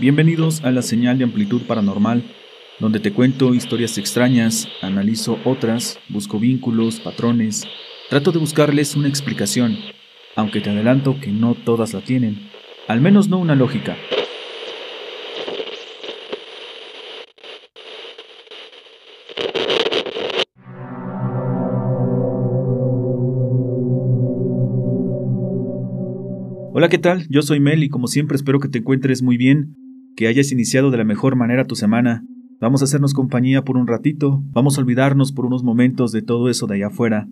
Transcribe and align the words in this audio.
Bienvenidos 0.00 0.62
a 0.62 0.70
la 0.70 0.82
señal 0.82 1.18
de 1.18 1.24
amplitud 1.24 1.62
paranormal, 1.62 2.22
donde 2.78 3.00
te 3.00 3.12
cuento 3.12 3.52
historias 3.52 3.98
extrañas, 3.98 4.68
analizo 4.80 5.40
otras, 5.44 5.98
busco 6.08 6.38
vínculos, 6.38 7.00
patrones, 7.00 7.66
trato 8.08 8.30
de 8.30 8.38
buscarles 8.38 8.94
una 8.94 9.08
explicación, 9.08 9.76
aunque 10.36 10.60
te 10.60 10.70
adelanto 10.70 11.18
que 11.20 11.32
no 11.32 11.56
todas 11.56 11.94
la 11.94 12.00
tienen, 12.00 12.48
al 12.86 13.00
menos 13.00 13.28
no 13.28 13.38
una 13.38 13.56
lógica. 13.56 13.96
Hola, 26.72 26.88
¿qué 26.88 26.98
tal? 26.98 27.26
Yo 27.28 27.42
soy 27.42 27.58
Mel 27.58 27.82
y 27.82 27.88
como 27.88 28.06
siempre 28.06 28.36
espero 28.36 28.60
que 28.60 28.68
te 28.68 28.78
encuentres 28.78 29.22
muy 29.22 29.36
bien, 29.36 29.74
que 30.18 30.26
hayas 30.26 30.50
iniciado 30.50 30.90
de 30.90 30.96
la 30.96 31.04
mejor 31.04 31.36
manera 31.36 31.64
tu 31.64 31.76
semana. 31.76 32.26
Vamos 32.60 32.80
a 32.80 32.86
hacernos 32.86 33.14
compañía 33.14 33.62
por 33.62 33.76
un 33.76 33.86
ratito, 33.86 34.42
vamos 34.50 34.76
a 34.76 34.80
olvidarnos 34.80 35.30
por 35.30 35.46
unos 35.46 35.62
momentos 35.62 36.10
de 36.10 36.22
todo 36.22 36.48
eso 36.48 36.66
de 36.66 36.74
allá 36.74 36.88
afuera. 36.88 37.28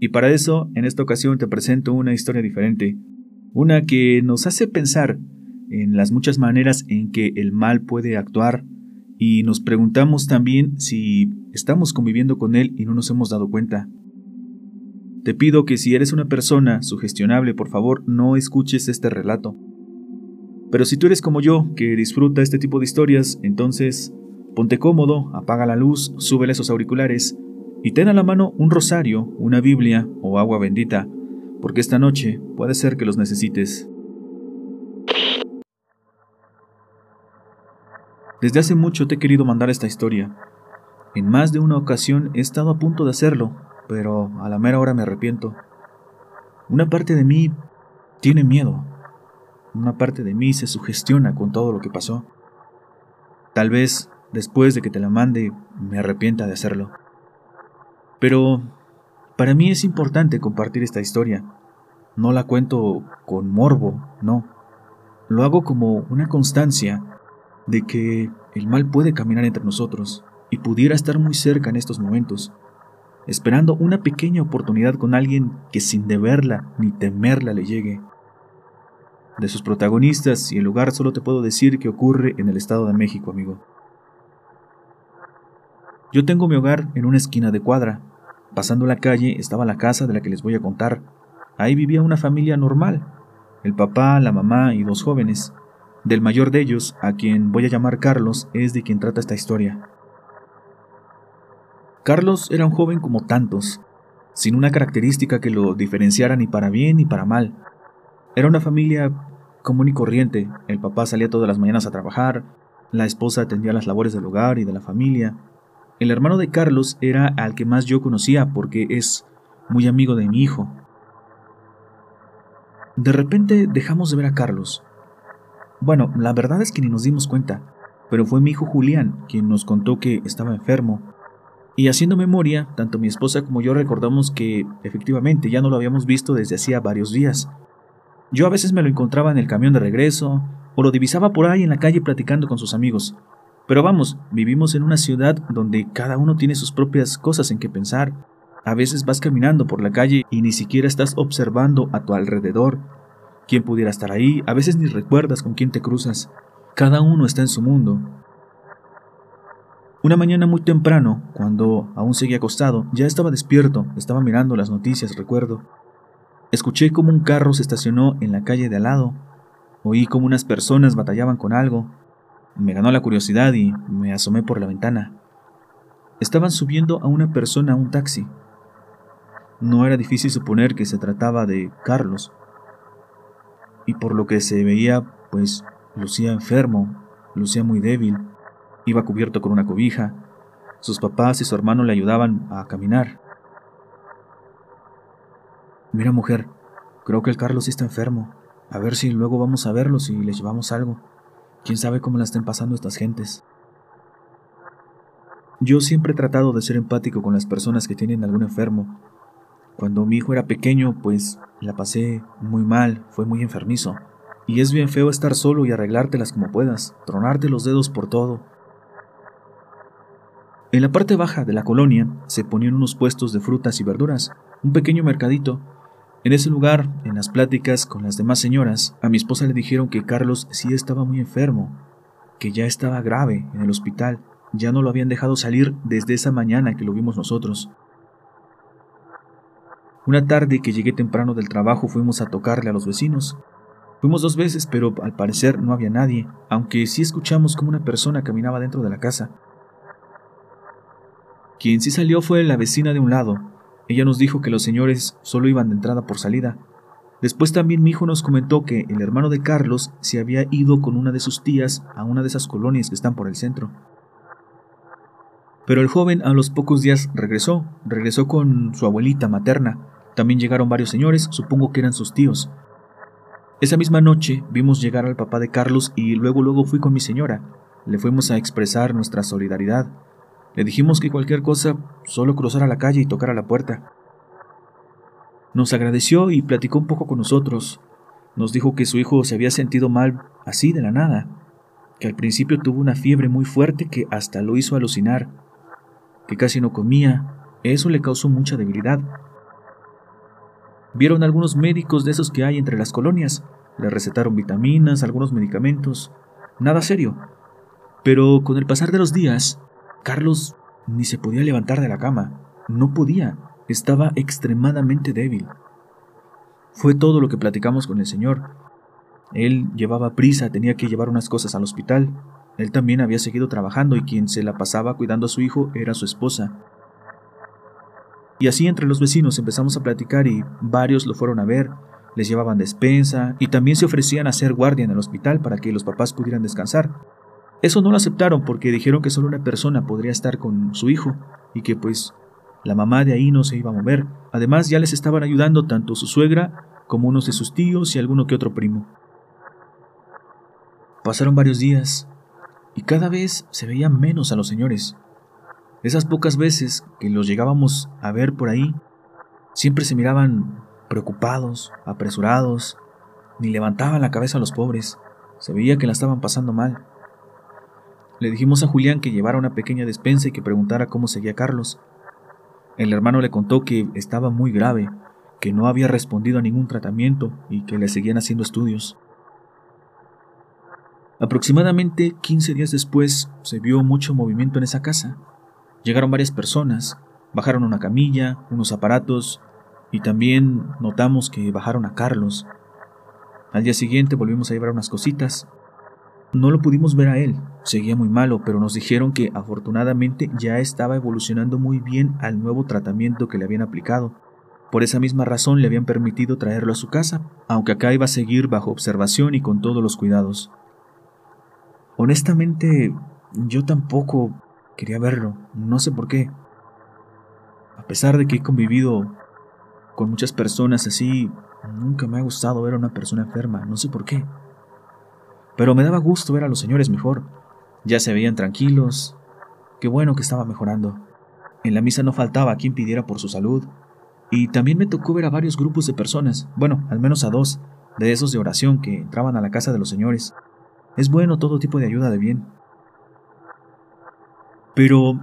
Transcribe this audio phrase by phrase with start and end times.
[0.00, 2.96] Y para eso, en esta ocasión te presento una historia diferente,
[3.52, 5.18] una que nos hace pensar
[5.68, 8.64] en las muchas maneras en que el mal puede actuar
[9.18, 13.86] y nos preguntamos también si estamos conviviendo con él y no nos hemos dado cuenta.
[15.24, 19.58] Te pido que si eres una persona sugestionable, por favor, no escuches este relato.
[20.74, 24.12] Pero si tú eres como yo, que disfruta este tipo de historias, entonces
[24.56, 27.38] ponte cómodo, apaga la luz, súbele esos auriculares
[27.84, 31.06] y ten a la mano un rosario, una Biblia o agua bendita,
[31.62, 33.88] porque esta noche puede ser que los necesites.
[38.42, 40.36] Desde hace mucho te he querido mandar esta historia.
[41.14, 43.54] En más de una ocasión he estado a punto de hacerlo,
[43.86, 45.54] pero a la mera hora me arrepiento.
[46.68, 47.52] Una parte de mí
[48.20, 48.84] tiene miedo.
[49.74, 52.24] Una parte de mí se sugestiona con todo lo que pasó.
[53.52, 56.90] Tal vez después de que te la mande me arrepienta de hacerlo.
[58.20, 58.62] Pero
[59.36, 61.44] para mí es importante compartir esta historia.
[62.16, 64.46] No la cuento con morbo, no.
[65.28, 67.02] Lo hago como una constancia
[67.66, 71.98] de que el mal puede caminar entre nosotros y pudiera estar muy cerca en estos
[71.98, 72.52] momentos
[73.26, 78.00] esperando una pequeña oportunidad con alguien que sin deberla ni temerla le llegue.
[79.38, 82.86] De sus protagonistas y el lugar solo te puedo decir que ocurre en el Estado
[82.86, 83.58] de México, amigo.
[86.12, 88.00] Yo tengo mi hogar en una esquina de cuadra.
[88.54, 91.02] Pasando la calle estaba la casa de la que les voy a contar.
[91.58, 93.04] Ahí vivía una familia normal,
[93.64, 95.52] el papá, la mamá y dos jóvenes.
[96.04, 99.34] Del mayor de ellos, a quien voy a llamar Carlos, es de quien trata esta
[99.34, 99.88] historia.
[102.04, 103.80] Carlos era un joven como tantos,
[104.34, 107.54] sin una característica que lo diferenciara ni para bien ni para mal.
[108.36, 109.12] Era una familia
[109.62, 110.48] común y corriente.
[110.68, 112.44] El papá salía todas las mañanas a trabajar,
[112.92, 115.36] la esposa atendía las labores del hogar y de la familia.
[116.00, 119.26] El hermano de Carlos era al que más yo conocía porque es
[119.68, 120.68] muy amigo de mi hijo.
[122.96, 124.84] De repente dejamos de ver a Carlos.
[125.80, 127.62] Bueno, la verdad es que ni nos dimos cuenta,
[128.10, 131.00] pero fue mi hijo Julián quien nos contó que estaba enfermo
[131.76, 136.06] y haciendo memoria, tanto mi esposa como yo recordamos que efectivamente ya no lo habíamos
[136.06, 137.48] visto desde hacía varios días.
[138.34, 140.42] Yo a veces me lo encontraba en el camión de regreso,
[140.74, 143.14] o lo divisaba por ahí en la calle platicando con sus amigos.
[143.68, 147.68] Pero vamos, vivimos en una ciudad donde cada uno tiene sus propias cosas en que
[147.68, 148.12] pensar.
[148.64, 152.80] A veces vas caminando por la calle y ni siquiera estás observando a tu alrededor.
[153.46, 154.42] ¿Quién pudiera estar ahí?
[154.48, 156.28] A veces ni recuerdas con quién te cruzas.
[156.74, 158.00] Cada uno está en su mundo.
[160.02, 165.14] Una mañana muy temprano, cuando aún seguía acostado, ya estaba despierto, estaba mirando las noticias,
[165.14, 165.62] recuerdo.
[166.54, 169.12] Escuché como un carro se estacionó en la calle de al lado.
[169.82, 171.90] Oí como unas personas batallaban con algo.
[172.54, 175.18] Me ganó la curiosidad y me asomé por la ventana.
[176.20, 178.28] Estaban subiendo a una persona a un taxi.
[179.60, 182.30] No era difícil suponer que se trataba de Carlos.
[183.84, 185.02] Y por lo que se veía,
[185.32, 185.64] pues
[185.96, 187.02] lucía enfermo,
[187.34, 188.16] lucía muy débil.
[188.86, 190.14] Iba cubierto con una cobija.
[190.78, 193.23] Sus papás y su hermano le ayudaban a caminar.
[195.94, 196.48] Mira, mujer,
[197.04, 198.34] creo que el Carlos está enfermo.
[198.68, 200.98] A ver si luego vamos a verlos y les llevamos algo.
[201.64, 203.44] Quién sabe cómo la estén pasando estas gentes.
[205.60, 208.98] Yo siempre he tratado de ser empático con las personas que tienen algún enfermo.
[209.76, 213.94] Cuando mi hijo era pequeño, pues la pasé muy mal, fue muy enfermizo.
[214.48, 218.40] Y es bien feo estar solo y arreglártelas como puedas, tronarte los dedos por todo,
[220.74, 224.32] en la parte baja de la colonia se ponían unos puestos de frutas y verduras,
[224.64, 225.60] un pequeño mercadito.
[226.24, 229.90] En ese lugar, en las pláticas con las demás señoras, a mi esposa le dijeron
[229.90, 231.70] que Carlos sí estaba muy enfermo,
[232.38, 234.20] que ya estaba grave en el hospital,
[234.54, 237.70] ya no lo habían dejado salir desde esa mañana que lo vimos nosotros.
[240.06, 243.36] Una tarde que llegué temprano del trabajo fuimos a tocarle a los vecinos.
[244.00, 248.22] Fuimos dos veces, pero al parecer no había nadie, aunque sí escuchamos como una persona
[248.22, 249.28] caminaba dentro de la casa.
[251.60, 253.53] Quien sí salió fue la vecina de un lado.
[253.88, 256.56] Ella nos dijo que los señores solo iban de entrada por salida.
[257.20, 260.96] Después también mi hijo nos comentó que el hermano de Carlos se había ido con
[260.96, 263.70] una de sus tías a una de esas colonias que están por el centro.
[265.66, 269.78] Pero el joven a los pocos días regresó, regresó con su abuelita materna.
[270.14, 272.50] También llegaron varios señores, supongo que eran sus tíos.
[273.60, 277.00] Esa misma noche vimos llegar al papá de Carlos y luego luego fui con mi
[277.00, 277.40] señora.
[277.86, 279.86] Le fuimos a expresar nuestra solidaridad.
[280.54, 283.92] Le dijimos que cualquier cosa, solo cruzara la calle y tocara la puerta.
[285.52, 287.80] Nos agradeció y platicó un poco con nosotros.
[288.36, 291.28] Nos dijo que su hijo se había sentido mal así de la nada,
[292.00, 295.28] que al principio tuvo una fiebre muy fuerte que hasta lo hizo alucinar
[296.26, 299.00] que casi no comía, eso le causó mucha debilidad.
[300.94, 303.44] Vieron algunos médicos de esos que hay entre las colonias,
[303.78, 306.12] le recetaron vitaminas, algunos medicamentos,
[306.60, 307.16] nada serio.
[308.04, 309.60] Pero con el pasar de los días,
[310.04, 310.54] Carlos
[310.86, 313.36] ni se podía levantar de la cama, no podía,
[313.68, 315.46] estaba extremadamente débil.
[316.72, 318.50] Fue todo lo que platicamos con el señor.
[319.32, 322.10] Él llevaba prisa, tenía que llevar unas cosas al hospital,
[322.58, 325.94] él también había seguido trabajando y quien se la pasaba cuidando a su hijo era
[325.94, 326.52] su esposa.
[328.38, 331.70] Y así entre los vecinos empezamos a platicar y varios lo fueron a ver,
[332.14, 335.72] les llevaban despensa y también se ofrecían a ser guardia en el hospital para que
[335.72, 336.90] los papás pudieran descansar.
[337.64, 341.16] Eso no lo aceptaron porque dijeron que solo una persona podría estar con su hijo
[341.54, 342.12] y que pues
[342.62, 344.04] la mamá de ahí no se iba a mover.
[344.32, 348.26] Además ya les estaban ayudando tanto su suegra como unos de sus tíos y alguno
[348.26, 348.86] que otro primo.
[351.04, 352.06] Pasaron varios días
[352.74, 354.98] y cada vez se veían menos a los señores.
[355.82, 358.74] Esas pocas veces que los llegábamos a ver por ahí,
[359.54, 362.76] siempre se miraban preocupados, apresurados,
[363.38, 364.98] ni levantaban la cabeza a los pobres.
[365.38, 366.84] Se veía que la estaban pasando mal.
[368.24, 371.78] Le dijimos a Julián que llevara una pequeña despensa y que preguntara cómo seguía Carlos.
[372.78, 374.88] El hermano le contó que estaba muy grave,
[375.42, 378.96] que no había respondido a ningún tratamiento y que le seguían haciendo estudios.
[381.20, 385.18] Aproximadamente 15 días después se vio mucho movimiento en esa casa.
[385.82, 386.96] Llegaron varias personas,
[387.34, 389.42] bajaron una camilla, unos aparatos
[389.92, 392.46] y también notamos que bajaron a Carlos.
[393.52, 395.46] Al día siguiente volvimos a llevar unas cositas.
[396.34, 400.58] No lo pudimos ver a él, seguía muy malo, pero nos dijeron que afortunadamente ya
[400.58, 404.12] estaba evolucionando muy bien al nuevo tratamiento que le habían aplicado.
[404.72, 408.08] Por esa misma razón le habían permitido traerlo a su casa, aunque acá iba a
[408.08, 410.50] seguir bajo observación y con todos los cuidados.
[411.96, 412.92] Honestamente,
[413.32, 414.34] yo tampoco
[414.76, 416.32] quería verlo, no sé por qué.
[417.78, 419.14] A pesar de que he convivido
[419.94, 421.30] con muchas personas así,
[421.72, 424.24] nunca me ha gustado ver a una persona enferma, no sé por qué.
[425.56, 427.22] Pero me daba gusto ver a los señores mejor.
[427.84, 429.16] Ya se veían tranquilos.
[429.80, 430.98] Qué bueno que estaba mejorando.
[431.62, 433.64] En la misa no faltaba quien pidiera por su salud.
[434.30, 437.60] Y también me tocó ver a varios grupos de personas, bueno, al menos a dos,
[437.98, 440.34] de esos de oración que entraban a la casa de los señores.
[440.96, 442.46] Es bueno todo tipo de ayuda de bien.
[444.74, 445.20] Pero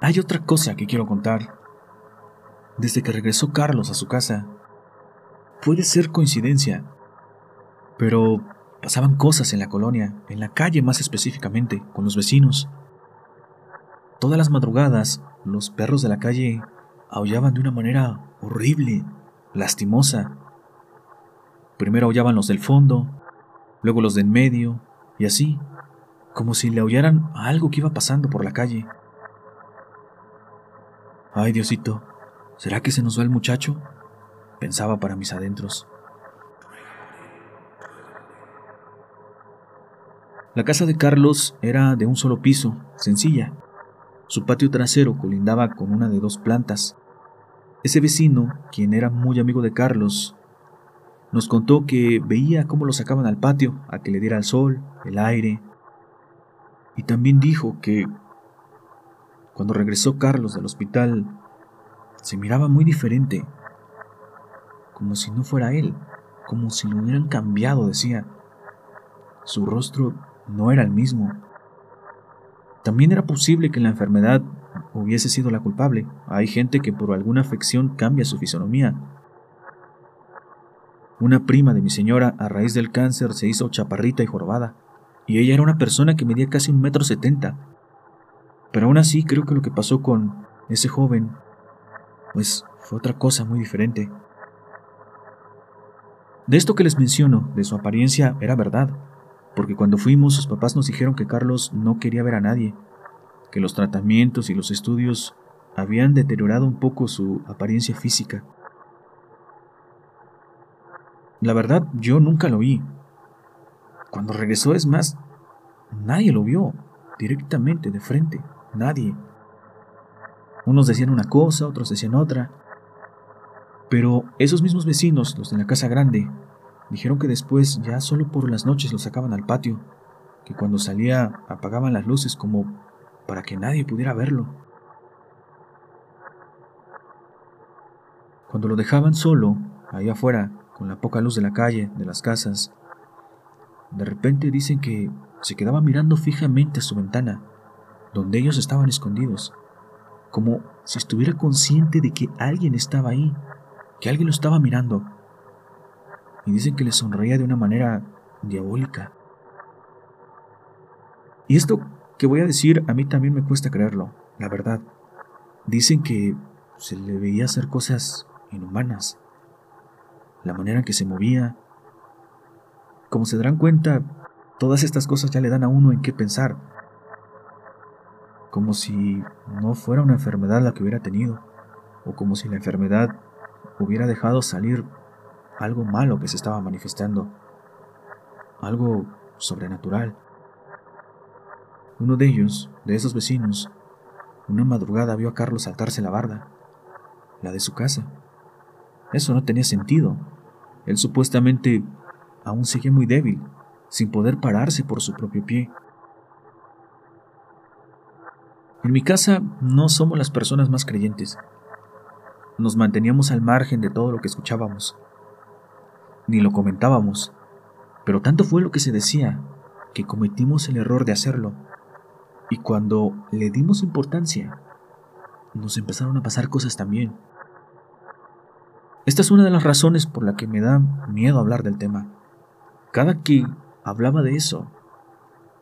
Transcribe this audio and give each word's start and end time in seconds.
hay 0.00 0.18
otra 0.20 0.44
cosa 0.44 0.76
que 0.76 0.86
quiero 0.86 1.06
contar. 1.06 1.58
Desde 2.76 3.02
que 3.02 3.10
regresó 3.10 3.52
Carlos 3.52 3.90
a 3.90 3.94
su 3.94 4.06
casa, 4.06 4.46
puede 5.64 5.82
ser 5.82 6.10
coincidencia, 6.12 6.84
pero 7.98 8.44
pasaban 8.82 9.16
cosas 9.16 9.52
en 9.52 9.58
la 9.58 9.68
colonia, 9.68 10.14
en 10.28 10.40
la 10.40 10.48
calle 10.50 10.82
más 10.82 11.00
específicamente, 11.00 11.82
con 11.92 12.04
los 12.04 12.16
vecinos. 12.16 12.68
Todas 14.20 14.38
las 14.38 14.50
madrugadas, 14.50 15.22
los 15.44 15.70
perros 15.70 16.02
de 16.02 16.08
la 16.08 16.18
calle 16.18 16.62
aullaban 17.10 17.54
de 17.54 17.60
una 17.60 17.70
manera 17.70 18.20
horrible, 18.40 19.04
lastimosa. 19.54 20.36
Primero 21.76 22.06
aullaban 22.06 22.34
los 22.34 22.48
del 22.48 22.58
fondo, 22.58 23.06
luego 23.82 24.00
los 24.00 24.14
de 24.14 24.22
en 24.22 24.30
medio, 24.30 24.80
y 25.18 25.26
así, 25.26 25.58
como 26.34 26.54
si 26.54 26.70
le 26.70 26.80
aullaran 26.80 27.30
a 27.34 27.48
algo 27.48 27.70
que 27.70 27.80
iba 27.80 27.90
pasando 27.90 28.28
por 28.28 28.44
la 28.44 28.52
calle. 28.52 28.86
Ay, 31.34 31.52
Diosito, 31.52 32.02
¿será 32.56 32.80
que 32.80 32.90
se 32.90 33.02
nos 33.02 33.18
va 33.18 33.22
el 33.22 33.30
muchacho? 33.30 33.80
Pensaba 34.60 34.98
para 34.98 35.16
mis 35.16 35.32
adentros. 35.32 35.86
La 40.58 40.64
casa 40.64 40.86
de 40.86 40.96
Carlos 40.96 41.54
era 41.62 41.94
de 41.94 42.04
un 42.04 42.16
solo 42.16 42.42
piso, 42.42 42.74
sencilla. 42.96 43.52
Su 44.26 44.44
patio 44.44 44.72
trasero 44.72 45.16
colindaba 45.16 45.76
con 45.76 45.92
una 45.92 46.08
de 46.08 46.18
dos 46.18 46.36
plantas. 46.36 46.96
Ese 47.84 48.00
vecino, 48.00 48.58
quien 48.72 48.92
era 48.92 49.08
muy 49.08 49.38
amigo 49.38 49.62
de 49.62 49.72
Carlos, 49.72 50.34
nos 51.30 51.46
contó 51.46 51.86
que 51.86 52.20
veía 52.26 52.66
cómo 52.66 52.86
lo 52.86 52.92
sacaban 52.92 53.24
al 53.26 53.36
patio 53.36 53.78
a 53.86 54.00
que 54.00 54.10
le 54.10 54.18
diera 54.18 54.36
el 54.36 54.42
sol, 54.42 54.82
el 55.04 55.20
aire. 55.20 55.62
Y 56.96 57.04
también 57.04 57.38
dijo 57.38 57.76
que 57.80 58.08
cuando 59.54 59.74
regresó 59.74 60.18
Carlos 60.18 60.54
del 60.54 60.64
hospital 60.64 61.24
se 62.20 62.36
miraba 62.36 62.66
muy 62.66 62.84
diferente, 62.84 63.46
como 64.92 65.14
si 65.14 65.30
no 65.30 65.44
fuera 65.44 65.72
él, 65.72 65.94
como 66.48 66.68
si 66.70 66.88
lo 66.88 67.00
hubieran 67.00 67.28
cambiado, 67.28 67.86
decía. 67.86 68.26
Su 69.44 69.64
rostro 69.64 70.14
no 70.48 70.72
era 70.72 70.82
el 70.82 70.90
mismo. 70.90 71.32
También 72.82 73.12
era 73.12 73.26
posible 73.26 73.70
que 73.70 73.80
la 73.80 73.90
enfermedad 73.90 74.42
hubiese 74.94 75.28
sido 75.28 75.50
la 75.50 75.60
culpable. 75.60 76.06
Hay 76.26 76.46
gente 76.46 76.80
que 76.80 76.92
por 76.92 77.12
alguna 77.12 77.42
afección 77.42 77.96
cambia 77.96 78.24
su 78.24 78.38
fisonomía, 78.38 78.94
una 81.20 81.46
prima 81.46 81.74
de 81.74 81.82
mi 81.82 81.90
señora, 81.90 82.36
a 82.38 82.48
raíz 82.48 82.74
del 82.74 82.92
cáncer, 82.92 83.32
se 83.32 83.48
hizo 83.48 83.68
chaparrita 83.70 84.22
y 84.22 84.26
jorobada, 84.26 84.74
y 85.26 85.38
ella 85.38 85.54
era 85.54 85.64
una 85.64 85.76
persona 85.76 86.14
que 86.14 86.24
medía 86.24 86.48
casi 86.48 86.70
un 86.70 86.80
metro 86.80 87.02
setenta. 87.02 87.56
Pero 88.70 88.86
aún 88.86 88.98
así 88.98 89.24
creo 89.24 89.44
que 89.44 89.54
lo 89.54 89.62
que 89.62 89.72
pasó 89.72 90.00
con 90.00 90.46
ese 90.68 90.88
joven, 90.88 91.30
pues 92.34 92.64
fue 92.78 92.98
otra 92.98 93.18
cosa 93.18 93.44
muy 93.44 93.58
diferente. 93.58 94.08
De 96.46 96.56
esto 96.56 96.76
que 96.76 96.84
les 96.84 96.96
menciono, 96.96 97.50
de 97.56 97.64
su 97.64 97.74
apariencia, 97.74 98.36
era 98.40 98.54
verdad, 98.54 98.90
porque 99.58 99.74
cuando 99.74 99.98
fuimos 99.98 100.36
sus 100.36 100.46
papás 100.46 100.76
nos 100.76 100.86
dijeron 100.86 101.16
que 101.16 101.26
Carlos 101.26 101.72
no 101.74 101.98
quería 101.98 102.22
ver 102.22 102.36
a 102.36 102.40
nadie, 102.40 102.76
que 103.50 103.58
los 103.58 103.74
tratamientos 103.74 104.50
y 104.50 104.54
los 104.54 104.70
estudios 104.70 105.34
habían 105.74 106.14
deteriorado 106.14 106.64
un 106.64 106.78
poco 106.78 107.08
su 107.08 107.42
apariencia 107.48 107.96
física. 107.96 108.44
La 111.40 111.54
verdad, 111.54 111.88
yo 111.94 112.20
nunca 112.20 112.48
lo 112.48 112.58
vi. 112.58 112.80
Cuando 114.12 114.32
regresó, 114.32 114.74
es 114.74 114.86
más, 114.86 115.18
nadie 115.90 116.30
lo 116.30 116.44
vio, 116.44 116.72
directamente, 117.18 117.90
de 117.90 117.98
frente, 117.98 118.40
nadie. 118.74 119.12
Unos 120.66 120.86
decían 120.86 121.10
una 121.10 121.24
cosa, 121.24 121.66
otros 121.66 121.88
decían 121.88 122.14
otra. 122.14 122.52
Pero 123.90 124.22
esos 124.38 124.62
mismos 124.62 124.86
vecinos, 124.86 125.36
los 125.36 125.50
de 125.50 125.58
la 125.58 125.66
casa 125.66 125.88
grande, 125.88 126.30
dijeron 126.90 127.18
que 127.18 127.28
después 127.28 127.80
ya 127.82 128.00
solo 128.00 128.28
por 128.28 128.50
las 128.50 128.66
noches 128.66 128.92
lo 128.92 128.98
sacaban 128.98 129.32
al 129.32 129.46
patio, 129.46 129.80
que 130.44 130.54
cuando 130.54 130.78
salía 130.78 131.40
apagaban 131.48 131.92
las 131.92 132.06
luces 132.06 132.36
como 132.36 132.64
para 133.26 133.42
que 133.42 133.56
nadie 133.56 133.84
pudiera 133.84 134.14
verlo. 134.14 134.46
Cuando 138.50 138.68
lo 138.68 138.76
dejaban 138.76 139.12
solo, 139.12 139.58
ahí 139.92 140.08
afuera, 140.08 140.50
con 140.76 140.88
la 140.88 140.96
poca 140.96 141.20
luz 141.20 141.34
de 141.34 141.42
la 141.42 141.52
calle, 141.52 141.90
de 141.96 142.06
las 142.06 142.22
casas, 142.22 142.72
de 143.90 144.04
repente 144.04 144.50
dicen 144.50 144.80
que 144.80 145.10
se 145.42 145.54
quedaba 145.54 145.80
mirando 145.80 146.16
fijamente 146.16 146.80
a 146.80 146.82
su 146.82 146.94
ventana, 146.94 147.42
donde 148.14 148.38
ellos 148.38 148.56
estaban 148.56 148.88
escondidos, 148.88 149.52
como 150.30 150.60
si 150.84 150.98
estuviera 150.98 151.34
consciente 151.34 152.00
de 152.00 152.12
que 152.12 152.28
alguien 152.38 152.74
estaba 152.74 153.10
ahí, 153.10 153.34
que 154.00 154.08
alguien 154.08 154.26
lo 154.26 154.32
estaba 154.32 154.58
mirando. 154.58 155.04
Y 156.48 156.52
dicen 156.52 156.76
que 156.76 156.84
le 156.84 156.92
sonreía 156.92 157.36
de 157.36 157.44
una 157.44 157.56
manera 157.56 158.00
diabólica. 158.40 159.12
Y 161.46 161.58
esto 161.58 161.78
que 162.16 162.26
voy 162.26 162.40
a 162.40 162.46
decir 162.46 162.82
a 162.88 162.94
mí 162.94 163.04
también 163.04 163.34
me 163.34 163.44
cuesta 163.44 163.70
creerlo, 163.70 164.14
la 164.38 164.48
verdad. 164.48 164.80
Dicen 165.66 166.02
que 166.02 166.34
se 166.78 166.96
le 166.96 167.18
veía 167.18 167.44
hacer 167.44 167.68
cosas 167.68 168.26
inhumanas. 168.50 169.18
La 170.42 170.54
manera 170.54 170.78
en 170.78 170.86
que 170.86 170.94
se 170.94 171.04
movía. 171.04 171.54
Como 173.10 173.26
se 173.26 173.36
darán 173.36 173.56
cuenta, 173.56 174.00
todas 174.58 174.84
estas 174.84 175.06
cosas 175.06 175.30
ya 175.30 175.42
le 175.42 175.50
dan 175.50 175.64
a 175.64 175.68
uno 175.68 175.92
en 175.92 176.00
qué 176.00 176.14
pensar. 176.14 176.56
Como 178.50 178.72
si 178.72 179.22
no 179.60 179.74
fuera 179.74 180.00
una 180.00 180.14
enfermedad 180.14 180.62
la 180.62 180.72
que 180.72 180.82
hubiera 180.82 181.00
tenido, 181.00 181.40
o 182.06 182.14
como 182.14 182.36
si 182.36 182.48
la 182.48 182.56
enfermedad 182.56 183.16
hubiera 183.78 184.06
dejado 184.06 184.40
salir 184.40 184.86
algo 185.58 185.84
malo 185.84 186.20
que 186.20 186.28
se 186.28 186.36
estaba 186.36 186.60
manifestando, 186.60 187.28
algo 188.60 189.06
sobrenatural. 189.38 190.16
Uno 191.98 192.16
de 192.16 192.26
ellos, 192.26 192.70
de 192.84 192.94
esos 192.94 193.12
vecinos, 193.12 193.70
una 194.48 194.64
madrugada 194.64 195.16
vio 195.16 195.28
a 195.28 195.34
Carlos 195.34 195.64
saltarse 195.64 196.00
la 196.00 196.10
barda, 196.10 196.48
la 197.42 197.52
de 197.52 197.60
su 197.60 197.74
casa. 197.74 198.06
Eso 199.12 199.34
no 199.34 199.44
tenía 199.44 199.64
sentido. 199.64 200.16
Él 200.86 200.96
supuestamente 200.96 201.82
aún 202.44 202.64
seguía 202.64 202.92
muy 202.92 203.06
débil, 203.06 203.42
sin 203.88 204.10
poder 204.10 204.38
pararse 204.38 204.84
por 204.84 205.02
su 205.02 205.12
propio 205.12 205.44
pie. 205.44 205.70
En 208.84 208.92
mi 208.92 209.02
casa 209.02 209.42
no 209.60 209.88
somos 209.88 210.16
las 210.16 210.30
personas 210.30 210.70
más 210.70 210.84
creyentes. 210.84 211.36
Nos 212.58 212.76
manteníamos 212.76 213.30
al 213.32 213.42
margen 213.42 213.80
de 213.80 213.90
todo 213.90 214.12
lo 214.12 214.18
que 214.18 214.28
escuchábamos. 214.28 214.96
Ni 216.28 216.40
lo 216.40 216.52
comentábamos. 216.52 217.32
Pero 218.04 218.22
tanto 218.22 218.44
fue 218.44 218.62
lo 218.62 218.70
que 218.70 218.78
se 218.78 218.92
decía 218.92 219.40
que 219.94 220.04
cometimos 220.04 220.68
el 220.68 220.76
error 220.76 221.04
de 221.04 221.12
hacerlo 221.12 221.52
y 222.50 222.58
cuando 222.58 223.12
le 223.30 223.50
dimos 223.50 223.82
importancia, 223.82 224.58
nos 225.54 225.76
empezaron 225.76 226.16
a 226.16 226.22
pasar 226.22 226.48
cosas 226.48 226.76
también. 226.76 227.14
Esta 229.06 229.22
es 229.22 229.30
una 229.30 229.44
de 229.44 229.50
las 229.50 229.64
razones 229.64 230.06
por 230.06 230.24
la 230.24 230.36
que 230.36 230.46
me 230.46 230.60
da 230.60 230.78
miedo 231.08 231.38
hablar 231.38 231.62
del 231.62 231.78
tema. 231.78 232.06
Cada 232.92 233.22
que 233.22 233.46
hablaba 233.84 234.22
de 234.22 234.34
eso, 234.34 234.70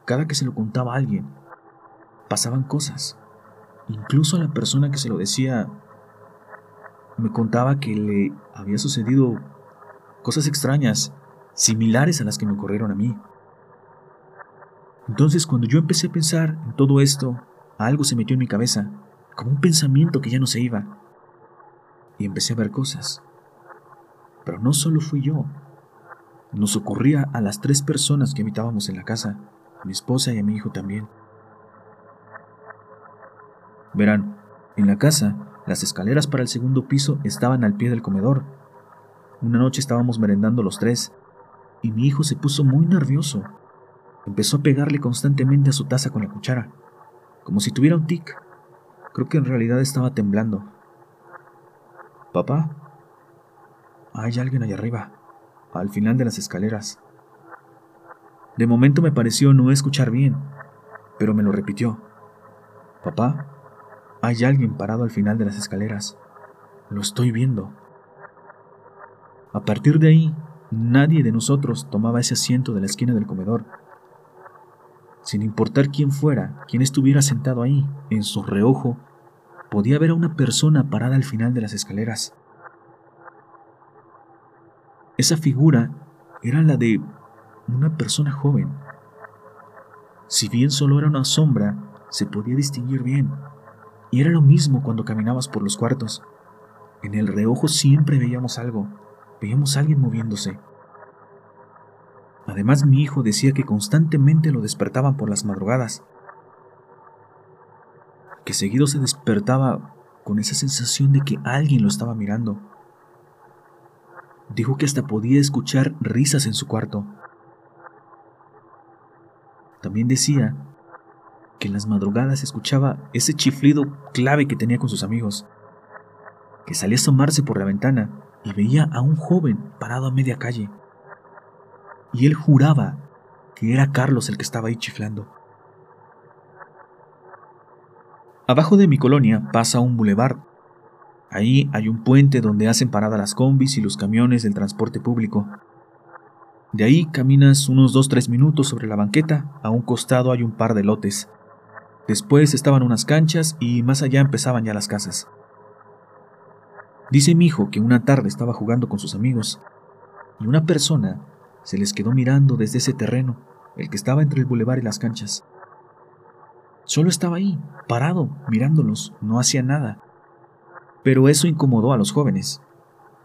cada 0.04 0.26
que 0.26 0.34
se 0.34 0.44
lo 0.44 0.54
contaba 0.54 0.94
a 0.94 0.96
alguien, 0.96 1.26
pasaban 2.28 2.62
cosas. 2.62 3.18
Incluso 3.88 4.36
a 4.36 4.40
la 4.40 4.52
persona 4.52 4.90
que 4.90 4.98
se 4.98 5.08
lo 5.08 5.16
decía 5.16 5.68
me 7.16 7.32
contaba 7.32 7.80
que 7.80 7.94
le 7.94 8.32
había 8.54 8.78
sucedido 8.78 9.40
cosas 10.26 10.48
extrañas, 10.48 11.12
similares 11.54 12.20
a 12.20 12.24
las 12.24 12.36
que 12.36 12.46
me 12.46 12.52
ocurrieron 12.54 12.90
a 12.90 12.96
mí. 12.96 13.16
Entonces 15.06 15.46
cuando 15.46 15.68
yo 15.68 15.78
empecé 15.78 16.08
a 16.08 16.10
pensar 16.10 16.58
en 16.66 16.74
todo 16.74 17.00
esto, 17.00 17.40
algo 17.78 18.02
se 18.02 18.16
metió 18.16 18.34
en 18.34 18.40
mi 18.40 18.48
cabeza, 18.48 18.90
como 19.36 19.52
un 19.52 19.60
pensamiento 19.60 20.20
que 20.20 20.30
ya 20.30 20.40
no 20.40 20.48
se 20.48 20.58
iba. 20.58 20.98
Y 22.18 22.24
empecé 22.24 22.54
a 22.54 22.56
ver 22.56 22.72
cosas. 22.72 23.22
Pero 24.44 24.58
no 24.58 24.72
solo 24.72 25.00
fui 25.00 25.22
yo. 25.22 25.44
Nos 26.50 26.74
ocurría 26.74 27.28
a 27.32 27.40
las 27.40 27.60
tres 27.60 27.82
personas 27.82 28.34
que 28.34 28.42
habitábamos 28.42 28.88
en 28.88 28.96
la 28.96 29.04
casa, 29.04 29.38
a 29.80 29.84
mi 29.84 29.92
esposa 29.92 30.32
y 30.32 30.40
a 30.40 30.42
mi 30.42 30.56
hijo 30.56 30.70
también. 30.70 31.06
Verán, 33.94 34.36
en 34.74 34.88
la 34.88 34.98
casa, 34.98 35.36
las 35.68 35.84
escaleras 35.84 36.26
para 36.26 36.42
el 36.42 36.48
segundo 36.48 36.88
piso 36.88 37.20
estaban 37.22 37.62
al 37.62 37.74
pie 37.74 37.90
del 37.90 38.02
comedor. 38.02 38.65
Una 39.42 39.58
noche 39.58 39.80
estábamos 39.80 40.18
merendando 40.18 40.62
los 40.62 40.78
tres, 40.78 41.12
y 41.82 41.92
mi 41.92 42.06
hijo 42.06 42.22
se 42.22 42.36
puso 42.36 42.64
muy 42.64 42.86
nervioso 42.86 43.42
Empezó 44.26 44.56
a 44.56 44.60
pegarle 44.60 44.98
constantemente 44.98 45.70
a 45.70 45.72
su 45.72 45.84
taza 45.84 46.10
con 46.10 46.22
la 46.22 46.28
cuchara, 46.28 46.68
como 47.44 47.60
si 47.60 47.70
tuviera 47.70 47.94
un 47.94 48.06
tic. 48.06 48.36
Creo 49.14 49.28
que 49.28 49.38
en 49.38 49.44
realidad 49.44 49.80
estaba 49.80 50.14
temblando. 50.14 50.64
Papá, 52.32 52.70
hay 54.12 54.38
alguien 54.40 54.64
allá 54.64 54.74
arriba, 54.74 55.12
al 55.72 55.90
final 55.90 56.16
de 56.18 56.24
las 56.24 56.38
escaleras. 56.38 56.98
De 58.56 58.66
momento 58.66 59.00
me 59.00 59.12
pareció 59.12 59.54
no 59.54 59.70
escuchar 59.70 60.10
bien, 60.10 60.36
pero 61.20 61.32
me 61.32 61.44
lo 61.44 61.52
repitió. 61.52 62.00
Papá, 63.04 63.46
hay 64.22 64.42
alguien 64.42 64.76
parado 64.76 65.04
al 65.04 65.10
final 65.10 65.38
de 65.38 65.44
las 65.44 65.56
escaleras. 65.56 66.18
Lo 66.90 67.00
estoy 67.00 67.30
viendo. 67.30 67.72
A 69.56 69.64
partir 69.64 69.98
de 69.98 70.08
ahí, 70.08 70.34
nadie 70.70 71.22
de 71.22 71.32
nosotros 71.32 71.88
tomaba 71.90 72.20
ese 72.20 72.34
asiento 72.34 72.74
de 72.74 72.80
la 72.80 72.86
esquina 72.86 73.14
del 73.14 73.24
comedor 73.24 73.64
sin 75.22 75.40
importar 75.40 75.88
quién 75.88 76.12
fuera, 76.12 76.62
quién 76.68 76.82
estuviera 76.82 77.22
sentado 77.22 77.62
ahí, 77.62 77.88
en 78.10 78.22
su 78.22 78.42
reojo, 78.42 78.98
podía 79.70 79.98
ver 79.98 80.10
a 80.10 80.14
una 80.14 80.36
persona 80.36 80.90
parada 80.90 81.16
al 81.16 81.24
final 81.24 81.54
de 81.54 81.62
las 81.62 81.72
escaleras. 81.72 82.34
Esa 85.16 85.38
figura 85.38 85.90
era 86.42 86.62
la 86.62 86.76
de 86.76 87.00
una 87.66 87.96
persona 87.96 88.30
joven. 88.30 88.68
Si 90.28 90.50
bien 90.50 90.70
solo 90.70 90.98
era 90.98 91.08
una 91.08 91.24
sombra, 91.24 91.76
se 92.10 92.26
podía 92.26 92.54
distinguir 92.54 93.02
bien. 93.02 93.32
Y 94.10 94.20
era 94.20 94.28
lo 94.28 94.42
mismo 94.42 94.82
cuando 94.82 95.06
caminabas 95.06 95.48
por 95.48 95.62
los 95.62 95.78
cuartos. 95.78 96.22
En 97.02 97.14
el 97.14 97.26
reojo 97.26 97.68
siempre 97.68 98.18
veíamos 98.18 98.58
algo, 98.58 98.86
veíamos 99.40 99.76
a 99.76 99.80
alguien 99.80 100.00
moviéndose. 100.00 100.58
Además, 102.46 102.86
mi 102.86 103.02
hijo 103.02 103.22
decía 103.22 103.52
que 103.52 103.64
constantemente 103.64 104.52
lo 104.52 104.60
despertaban 104.60 105.16
por 105.16 105.28
las 105.28 105.44
madrugadas, 105.44 106.04
que 108.44 108.54
seguido 108.54 108.86
se 108.86 109.00
despertaba 109.00 109.94
con 110.24 110.38
esa 110.38 110.54
sensación 110.54 111.12
de 111.12 111.20
que 111.20 111.38
alguien 111.44 111.82
lo 111.82 111.88
estaba 111.88 112.14
mirando. 112.14 112.58
Dijo 114.48 114.76
que 114.76 114.86
hasta 114.86 115.06
podía 115.06 115.40
escuchar 115.40 115.94
risas 116.00 116.46
en 116.46 116.54
su 116.54 116.68
cuarto. 116.68 117.04
También 119.82 120.06
decía 120.06 120.54
que 121.58 121.66
en 121.66 121.74
las 121.74 121.86
madrugadas 121.86 122.44
escuchaba 122.44 123.10
ese 123.12 123.34
chiflido 123.34 123.96
clave 124.12 124.46
que 124.46 124.56
tenía 124.56 124.78
con 124.78 124.88
sus 124.88 125.02
amigos, 125.02 125.46
que 126.64 126.74
salía 126.74 126.96
a 126.96 127.00
asomarse 127.00 127.42
por 127.42 127.58
la 127.58 127.64
ventana 127.64 128.25
y 128.46 128.52
veía 128.52 128.88
a 128.92 129.00
un 129.00 129.16
joven 129.16 129.72
parado 129.78 130.06
a 130.06 130.12
media 130.12 130.38
calle 130.38 130.70
y 132.12 132.26
él 132.26 132.34
juraba 132.34 132.96
que 133.54 133.72
era 133.72 133.92
Carlos 133.92 134.28
el 134.28 134.36
que 134.36 134.42
estaba 134.42 134.68
ahí 134.68 134.76
chiflando. 134.76 135.26
Abajo 138.46 138.76
de 138.76 138.86
mi 138.86 138.98
colonia 138.98 139.48
pasa 139.52 139.80
un 139.80 139.96
bulevar. 139.96 140.38
Ahí 141.30 141.68
hay 141.72 141.88
un 141.88 142.04
puente 142.04 142.40
donde 142.40 142.68
hacen 142.68 142.90
parada 142.90 143.18
las 143.18 143.34
combis 143.34 143.76
y 143.76 143.80
los 143.80 143.96
camiones 143.96 144.44
del 144.44 144.54
transporte 144.54 145.00
público. 145.00 145.46
De 146.72 146.84
ahí 146.84 147.06
caminas 147.06 147.68
unos 147.68 147.94
2-3 147.94 148.28
minutos 148.28 148.68
sobre 148.68 148.86
la 148.86 148.96
banqueta, 148.96 149.50
a 149.62 149.70
un 149.70 149.82
costado 149.82 150.30
hay 150.30 150.42
un 150.42 150.52
par 150.52 150.74
de 150.74 150.84
lotes. 150.84 151.28
Después 152.06 152.54
estaban 152.54 152.82
unas 152.82 153.04
canchas 153.04 153.56
y 153.58 153.82
más 153.82 154.02
allá 154.02 154.20
empezaban 154.20 154.64
ya 154.64 154.74
las 154.74 154.86
casas. 154.86 155.28
Dice 157.10 157.34
mi 157.34 157.46
hijo 157.46 157.70
que 157.70 157.80
una 157.80 158.04
tarde 158.04 158.28
estaba 158.28 158.52
jugando 158.52 158.88
con 158.88 158.98
sus 158.98 159.14
amigos 159.14 159.60
y 160.40 160.46
una 160.46 160.64
persona 160.64 161.20
se 161.62 161.78
les 161.78 161.92
quedó 161.92 162.12
mirando 162.12 162.56
desde 162.56 162.78
ese 162.78 162.92
terreno, 162.92 163.36
el 163.76 163.88
que 163.90 163.96
estaba 163.96 164.22
entre 164.22 164.40
el 164.40 164.46
bulevar 164.46 164.78
y 164.78 164.82
las 164.82 164.98
canchas. 164.98 165.44
Solo 166.84 167.08
estaba 167.08 167.36
ahí, 167.36 167.58
parado, 167.88 168.30
mirándolos, 168.48 169.12
no 169.20 169.38
hacía 169.38 169.62
nada. 169.62 170.00
Pero 171.02 171.28
eso 171.28 171.46
incomodó 171.46 171.92
a 171.92 171.96
los 171.96 172.12
jóvenes. 172.12 172.60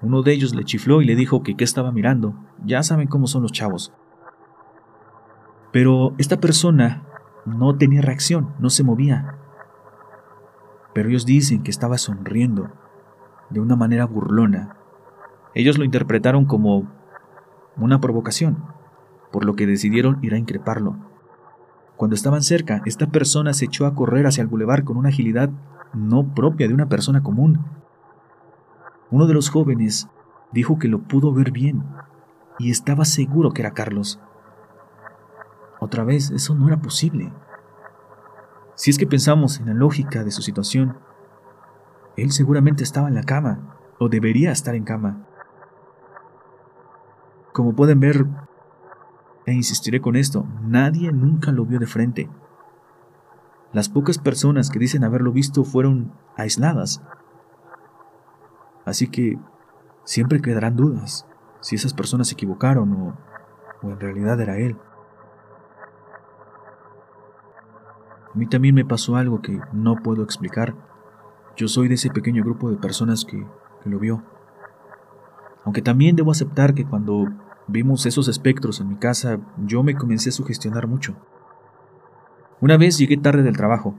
Uno 0.01 0.21
de 0.23 0.33
ellos 0.33 0.55
le 0.55 0.63
chifló 0.63 1.01
y 1.01 1.05
le 1.05 1.15
dijo 1.15 1.43
que 1.43 1.55
qué 1.55 1.63
estaba 1.63 1.91
mirando. 1.91 2.35
Ya 2.65 2.81
saben 2.83 3.07
cómo 3.07 3.27
son 3.27 3.43
los 3.43 3.51
chavos. 3.51 3.93
Pero 5.71 6.13
esta 6.17 6.39
persona 6.39 7.03
no 7.45 7.77
tenía 7.77 8.01
reacción, 8.01 8.53
no 8.59 8.69
se 8.69 8.83
movía. 8.83 9.35
Pero 10.93 11.09
ellos 11.09 11.25
dicen 11.25 11.63
que 11.63 11.71
estaba 11.71 11.97
sonriendo 11.97 12.71
de 13.51 13.59
una 13.59 13.75
manera 13.75 14.05
burlona. 14.05 14.75
Ellos 15.53 15.77
lo 15.77 15.83
interpretaron 15.83 16.45
como 16.45 16.87
una 17.77 17.99
provocación, 17.99 18.63
por 19.31 19.45
lo 19.45 19.55
que 19.55 19.67
decidieron 19.67 20.19
ir 20.21 20.33
a 20.33 20.37
increparlo. 20.37 20.95
Cuando 21.97 22.15
estaban 22.15 22.41
cerca, 22.41 22.81
esta 22.85 23.07
persona 23.07 23.53
se 23.53 23.65
echó 23.65 23.85
a 23.85 23.93
correr 23.93 24.25
hacia 24.25 24.41
el 24.41 24.47
bulevar 24.47 24.83
con 24.83 24.97
una 24.97 25.09
agilidad 25.09 25.49
no 25.93 26.33
propia 26.33 26.67
de 26.67 26.73
una 26.73 26.87
persona 26.87 27.21
común. 27.21 27.65
Uno 29.11 29.27
de 29.27 29.33
los 29.33 29.49
jóvenes 29.49 30.07
dijo 30.51 30.79
que 30.79 30.87
lo 30.87 30.99
pudo 30.99 31.33
ver 31.33 31.51
bien 31.51 31.83
y 32.57 32.71
estaba 32.71 33.05
seguro 33.05 33.51
que 33.51 33.61
era 33.61 33.73
Carlos. 33.73 34.19
Otra 35.79 36.03
vez, 36.03 36.31
eso 36.31 36.55
no 36.55 36.67
era 36.67 36.81
posible. 36.81 37.33
Si 38.75 38.89
es 38.89 38.97
que 38.97 39.07
pensamos 39.07 39.59
en 39.59 39.67
la 39.67 39.73
lógica 39.73 40.23
de 40.23 40.31
su 40.31 40.41
situación, 40.41 40.97
él 42.17 42.31
seguramente 42.31 42.83
estaba 42.83 43.07
en 43.07 43.15
la 43.15 43.23
cama, 43.23 43.77
o 43.99 44.09
debería 44.09 44.51
estar 44.51 44.75
en 44.75 44.83
cama. 44.83 45.27
Como 47.53 47.75
pueden 47.75 47.99
ver, 47.99 48.25
e 49.45 49.53
insistiré 49.53 50.01
con 50.01 50.15
esto, 50.15 50.45
nadie 50.61 51.11
nunca 51.11 51.51
lo 51.51 51.65
vio 51.65 51.79
de 51.79 51.87
frente. 51.87 52.29
Las 53.73 53.89
pocas 53.89 54.17
personas 54.17 54.69
que 54.69 54.79
dicen 54.79 55.03
haberlo 55.03 55.31
visto 55.31 55.63
fueron 55.63 56.13
aisladas. 56.35 57.01
Así 58.85 59.07
que 59.07 59.39
siempre 60.03 60.41
quedarán 60.41 60.75
dudas 60.75 61.25
si 61.61 61.75
esas 61.75 61.93
personas 61.93 62.27
se 62.27 62.33
equivocaron 62.33 62.91
o, 62.93 63.17
o 63.81 63.91
en 63.91 63.99
realidad 63.99 64.39
era 64.41 64.57
él. 64.57 64.77
A 68.33 68.37
mí 68.37 68.47
también 68.47 68.75
me 68.75 68.85
pasó 68.85 69.15
algo 69.15 69.41
que 69.41 69.59
no 69.73 69.95
puedo 69.97 70.23
explicar. 70.23 70.75
Yo 71.61 71.67
soy 71.67 71.87
de 71.87 71.93
ese 71.93 72.09
pequeño 72.09 72.43
grupo 72.43 72.71
de 72.71 72.77
personas 72.77 73.23
que, 73.23 73.45
que 73.83 73.89
lo 73.91 73.99
vio. 73.99 74.23
Aunque 75.63 75.83
también 75.83 76.15
debo 76.15 76.31
aceptar 76.31 76.73
que 76.73 76.85
cuando 76.85 77.27
vimos 77.67 78.07
esos 78.07 78.27
espectros 78.27 78.81
en 78.81 78.89
mi 78.89 78.95
casa, 78.95 79.37
yo 79.63 79.83
me 79.83 79.93
comencé 79.93 80.29
a 80.29 80.31
sugestionar 80.31 80.87
mucho. 80.87 81.15
Una 82.61 82.77
vez 82.77 82.97
llegué 82.97 83.15
tarde 83.15 83.43
del 83.43 83.57
trabajo. 83.57 83.93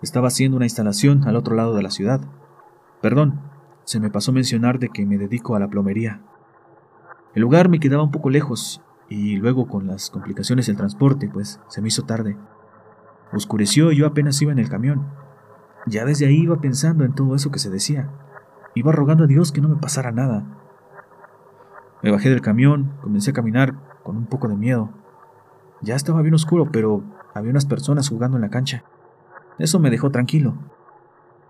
Estaba 0.00 0.28
haciendo 0.28 0.56
una 0.56 0.64
instalación 0.64 1.28
al 1.28 1.36
otro 1.36 1.54
lado 1.54 1.76
de 1.76 1.82
la 1.82 1.90
ciudad. 1.90 2.22
Perdón, 3.02 3.38
se 3.84 4.00
me 4.00 4.08
pasó 4.08 4.32
mencionar 4.32 4.78
de 4.78 4.88
que 4.88 5.04
me 5.04 5.18
dedico 5.18 5.54
a 5.54 5.60
la 5.60 5.68
plomería. 5.68 6.22
El 7.34 7.42
lugar 7.42 7.68
me 7.68 7.80
quedaba 7.80 8.02
un 8.02 8.12
poco 8.12 8.30
lejos 8.30 8.80
y 9.10 9.36
luego 9.36 9.68
con 9.68 9.86
las 9.86 10.08
complicaciones 10.08 10.68
del 10.68 10.78
transporte, 10.78 11.28
pues 11.30 11.60
se 11.68 11.82
me 11.82 11.88
hizo 11.88 12.04
tarde. 12.04 12.38
Oscureció 13.30 13.92
y 13.92 13.96
yo 13.96 14.06
apenas 14.06 14.40
iba 14.40 14.52
en 14.52 14.58
el 14.58 14.70
camión. 14.70 15.22
Ya 15.86 16.04
desde 16.04 16.26
ahí 16.26 16.42
iba 16.42 16.60
pensando 16.60 17.04
en 17.04 17.14
todo 17.14 17.34
eso 17.34 17.50
que 17.50 17.58
se 17.58 17.70
decía. 17.70 18.10
Iba 18.74 18.92
rogando 18.92 19.24
a 19.24 19.26
Dios 19.26 19.52
que 19.52 19.60
no 19.60 19.68
me 19.68 19.76
pasara 19.76 20.12
nada. 20.12 20.44
Me 22.02 22.10
bajé 22.10 22.30
del 22.30 22.40
camión, 22.40 22.92
comencé 23.02 23.30
a 23.30 23.34
caminar 23.34 23.74
con 24.02 24.16
un 24.16 24.26
poco 24.26 24.48
de 24.48 24.56
miedo. 24.56 24.90
Ya 25.80 25.94
estaba 25.94 26.22
bien 26.22 26.34
oscuro, 26.34 26.70
pero 26.70 27.02
había 27.34 27.50
unas 27.50 27.66
personas 27.66 28.08
jugando 28.08 28.36
en 28.36 28.42
la 28.42 28.50
cancha. 28.50 28.84
Eso 29.58 29.78
me 29.78 29.90
dejó 29.90 30.10
tranquilo. 30.10 30.54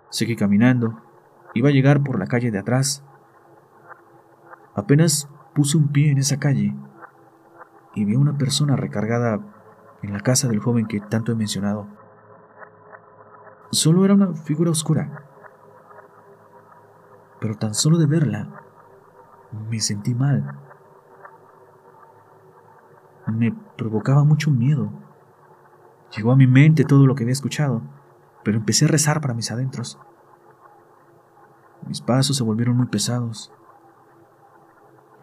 Seguí 0.09 0.35
caminando. 0.35 0.99
Iba 1.53 1.69
a 1.69 1.71
llegar 1.71 2.03
por 2.03 2.19
la 2.19 2.27
calle 2.27 2.51
de 2.51 2.59
atrás. 2.59 3.03
Apenas 4.75 5.29
puse 5.53 5.77
un 5.77 5.87
pie 5.87 6.11
en 6.11 6.17
esa 6.17 6.37
calle 6.37 6.75
y 7.95 8.03
vi 8.03 8.15
a 8.15 8.19
una 8.19 8.37
persona 8.37 8.75
recargada 8.75 9.39
en 10.01 10.13
la 10.13 10.19
casa 10.19 10.47
del 10.47 10.59
joven 10.59 10.85
que 10.85 10.99
tanto 10.99 11.31
he 11.31 11.35
mencionado. 11.35 11.87
Solo 13.75 14.05
era 14.05 14.13
una 14.13 14.33
figura 14.33 14.71
oscura. 14.71 15.25
Pero 17.41 17.57
tan 17.57 17.73
solo 17.73 17.97
de 17.97 18.05
verla, 18.05 18.61
me 19.69 19.81
sentí 19.81 20.15
mal. 20.15 20.61
Me 23.27 23.51
provocaba 23.77 24.23
mucho 24.23 24.49
miedo. 24.49 24.93
Llegó 26.15 26.31
a 26.31 26.37
mi 26.37 26.47
mente 26.47 26.85
todo 26.85 27.05
lo 27.05 27.15
que 27.15 27.23
había 27.23 27.33
escuchado, 27.33 27.81
pero 28.45 28.57
empecé 28.57 28.85
a 28.85 28.87
rezar 28.87 29.19
para 29.19 29.33
mis 29.33 29.51
adentros. 29.51 29.99
Mis 31.85 31.99
pasos 31.99 32.37
se 32.37 32.43
volvieron 32.45 32.77
muy 32.77 32.87
pesados. 32.87 33.51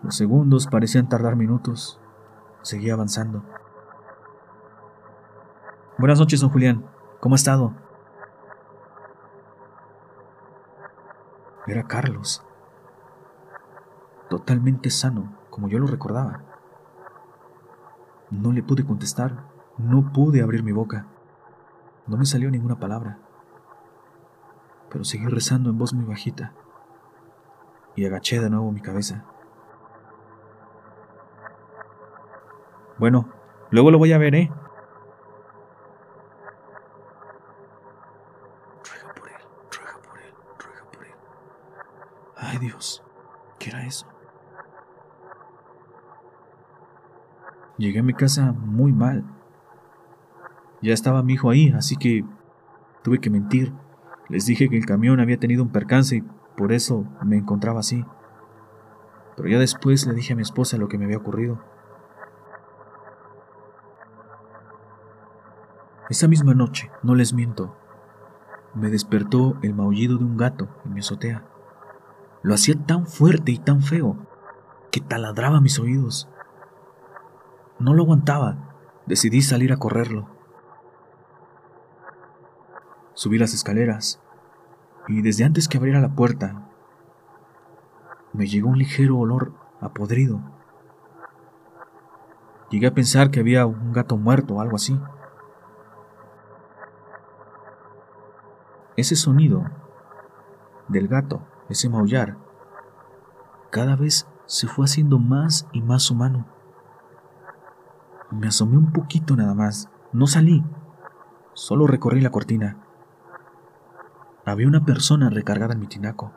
Los 0.02 0.14
segundos 0.14 0.66
parecían 0.66 1.08
tardar 1.08 1.36
minutos. 1.36 1.98
Seguí 2.60 2.90
avanzando. 2.90 3.42
Buenas 5.96 6.18
noches, 6.18 6.42
don 6.42 6.50
Julián. 6.50 6.84
¿Cómo 7.18 7.34
ha 7.34 7.36
estado? 7.36 7.81
Era 11.72 11.84
Carlos. 11.84 12.44
Totalmente 14.28 14.90
sano, 14.90 15.38
como 15.48 15.68
yo 15.68 15.78
lo 15.78 15.86
recordaba. 15.86 16.42
No 18.28 18.52
le 18.52 18.62
pude 18.62 18.84
contestar, 18.84 19.44
no 19.78 20.12
pude 20.12 20.42
abrir 20.42 20.62
mi 20.62 20.72
boca. 20.72 21.06
No 22.06 22.18
me 22.18 22.26
salió 22.26 22.50
ninguna 22.50 22.78
palabra. 22.78 23.20
Pero 24.90 25.02
seguí 25.04 25.24
rezando 25.24 25.70
en 25.70 25.78
voz 25.78 25.94
muy 25.94 26.04
bajita. 26.04 26.52
Y 27.96 28.04
agaché 28.04 28.38
de 28.38 28.50
nuevo 28.50 28.70
mi 28.70 28.82
cabeza. 28.82 29.24
Bueno, 32.98 33.30
luego 33.70 33.90
lo 33.90 33.96
voy 33.96 34.12
a 34.12 34.18
ver, 34.18 34.34
¿eh? 34.34 34.52
Dios, 42.62 43.02
¿qué 43.58 43.70
era 43.70 43.84
eso? 43.84 44.06
Llegué 47.76 47.98
a 47.98 48.04
mi 48.04 48.14
casa 48.14 48.52
muy 48.52 48.92
mal. 48.92 49.24
Ya 50.80 50.94
estaba 50.94 51.24
mi 51.24 51.32
hijo 51.32 51.50
ahí, 51.50 51.72
así 51.76 51.96
que 51.96 52.24
tuve 53.02 53.18
que 53.18 53.30
mentir. 53.30 53.72
Les 54.28 54.46
dije 54.46 54.68
que 54.68 54.78
el 54.78 54.86
camión 54.86 55.18
había 55.18 55.40
tenido 55.40 55.64
un 55.64 55.70
percance 55.70 56.16
y 56.16 56.22
por 56.56 56.72
eso 56.72 57.04
me 57.24 57.36
encontraba 57.36 57.80
así. 57.80 58.04
Pero 59.36 59.48
ya 59.48 59.58
después 59.58 60.06
le 60.06 60.14
dije 60.14 60.34
a 60.34 60.36
mi 60.36 60.42
esposa 60.42 60.78
lo 60.78 60.86
que 60.86 60.98
me 60.98 61.06
había 61.06 61.18
ocurrido. 61.18 61.60
Esa 66.08 66.28
misma 66.28 66.54
noche, 66.54 66.92
no 67.02 67.16
les 67.16 67.32
miento, 67.32 67.76
me 68.74 68.88
despertó 68.88 69.56
el 69.62 69.74
maullido 69.74 70.16
de 70.16 70.24
un 70.24 70.36
gato 70.36 70.68
en 70.84 70.94
mi 70.94 71.00
azotea. 71.00 71.51
Lo 72.42 72.54
hacía 72.54 72.74
tan 72.86 73.06
fuerte 73.06 73.52
y 73.52 73.58
tan 73.58 73.82
feo 73.82 74.16
que 74.90 75.00
taladraba 75.00 75.60
mis 75.60 75.78
oídos. 75.78 76.28
No 77.78 77.94
lo 77.94 78.02
aguantaba. 78.02 78.76
Decidí 79.06 79.42
salir 79.42 79.72
a 79.72 79.76
correrlo. 79.76 80.28
Subí 83.14 83.38
las 83.38 83.54
escaleras 83.54 84.20
y 85.08 85.22
desde 85.22 85.44
antes 85.44 85.68
que 85.68 85.78
abriera 85.78 86.00
la 86.00 86.14
puerta 86.14 86.68
me 88.32 88.46
llegó 88.46 88.70
un 88.70 88.78
ligero 88.78 89.18
olor 89.18 89.52
a 89.80 89.90
podrido. 89.90 90.40
Llegué 92.70 92.86
a 92.86 92.94
pensar 92.94 93.30
que 93.30 93.40
había 93.40 93.66
un 93.66 93.92
gato 93.92 94.16
muerto 94.16 94.54
o 94.54 94.60
algo 94.60 94.76
así. 94.76 94.98
Ese 98.96 99.14
sonido 99.14 99.64
del 100.88 101.08
gato 101.08 101.42
ese 101.72 101.88
maullar, 101.88 102.36
cada 103.70 103.96
vez 103.96 104.28
se 104.46 104.66
fue 104.66 104.84
haciendo 104.84 105.18
más 105.18 105.66
y 105.72 105.82
más 105.82 106.10
humano. 106.10 106.46
Me 108.30 108.46
asomé 108.46 108.76
un 108.76 108.92
poquito 108.92 109.36
nada 109.36 109.54
más, 109.54 109.90
no 110.12 110.26
salí, 110.26 110.64
solo 111.54 111.86
recorrí 111.86 112.20
la 112.20 112.30
cortina. 112.30 112.76
Había 114.44 114.68
una 114.68 114.84
persona 114.84 115.30
recargada 115.30 115.74
en 115.74 115.80
mi 115.80 115.86
tinaco. 115.86 116.32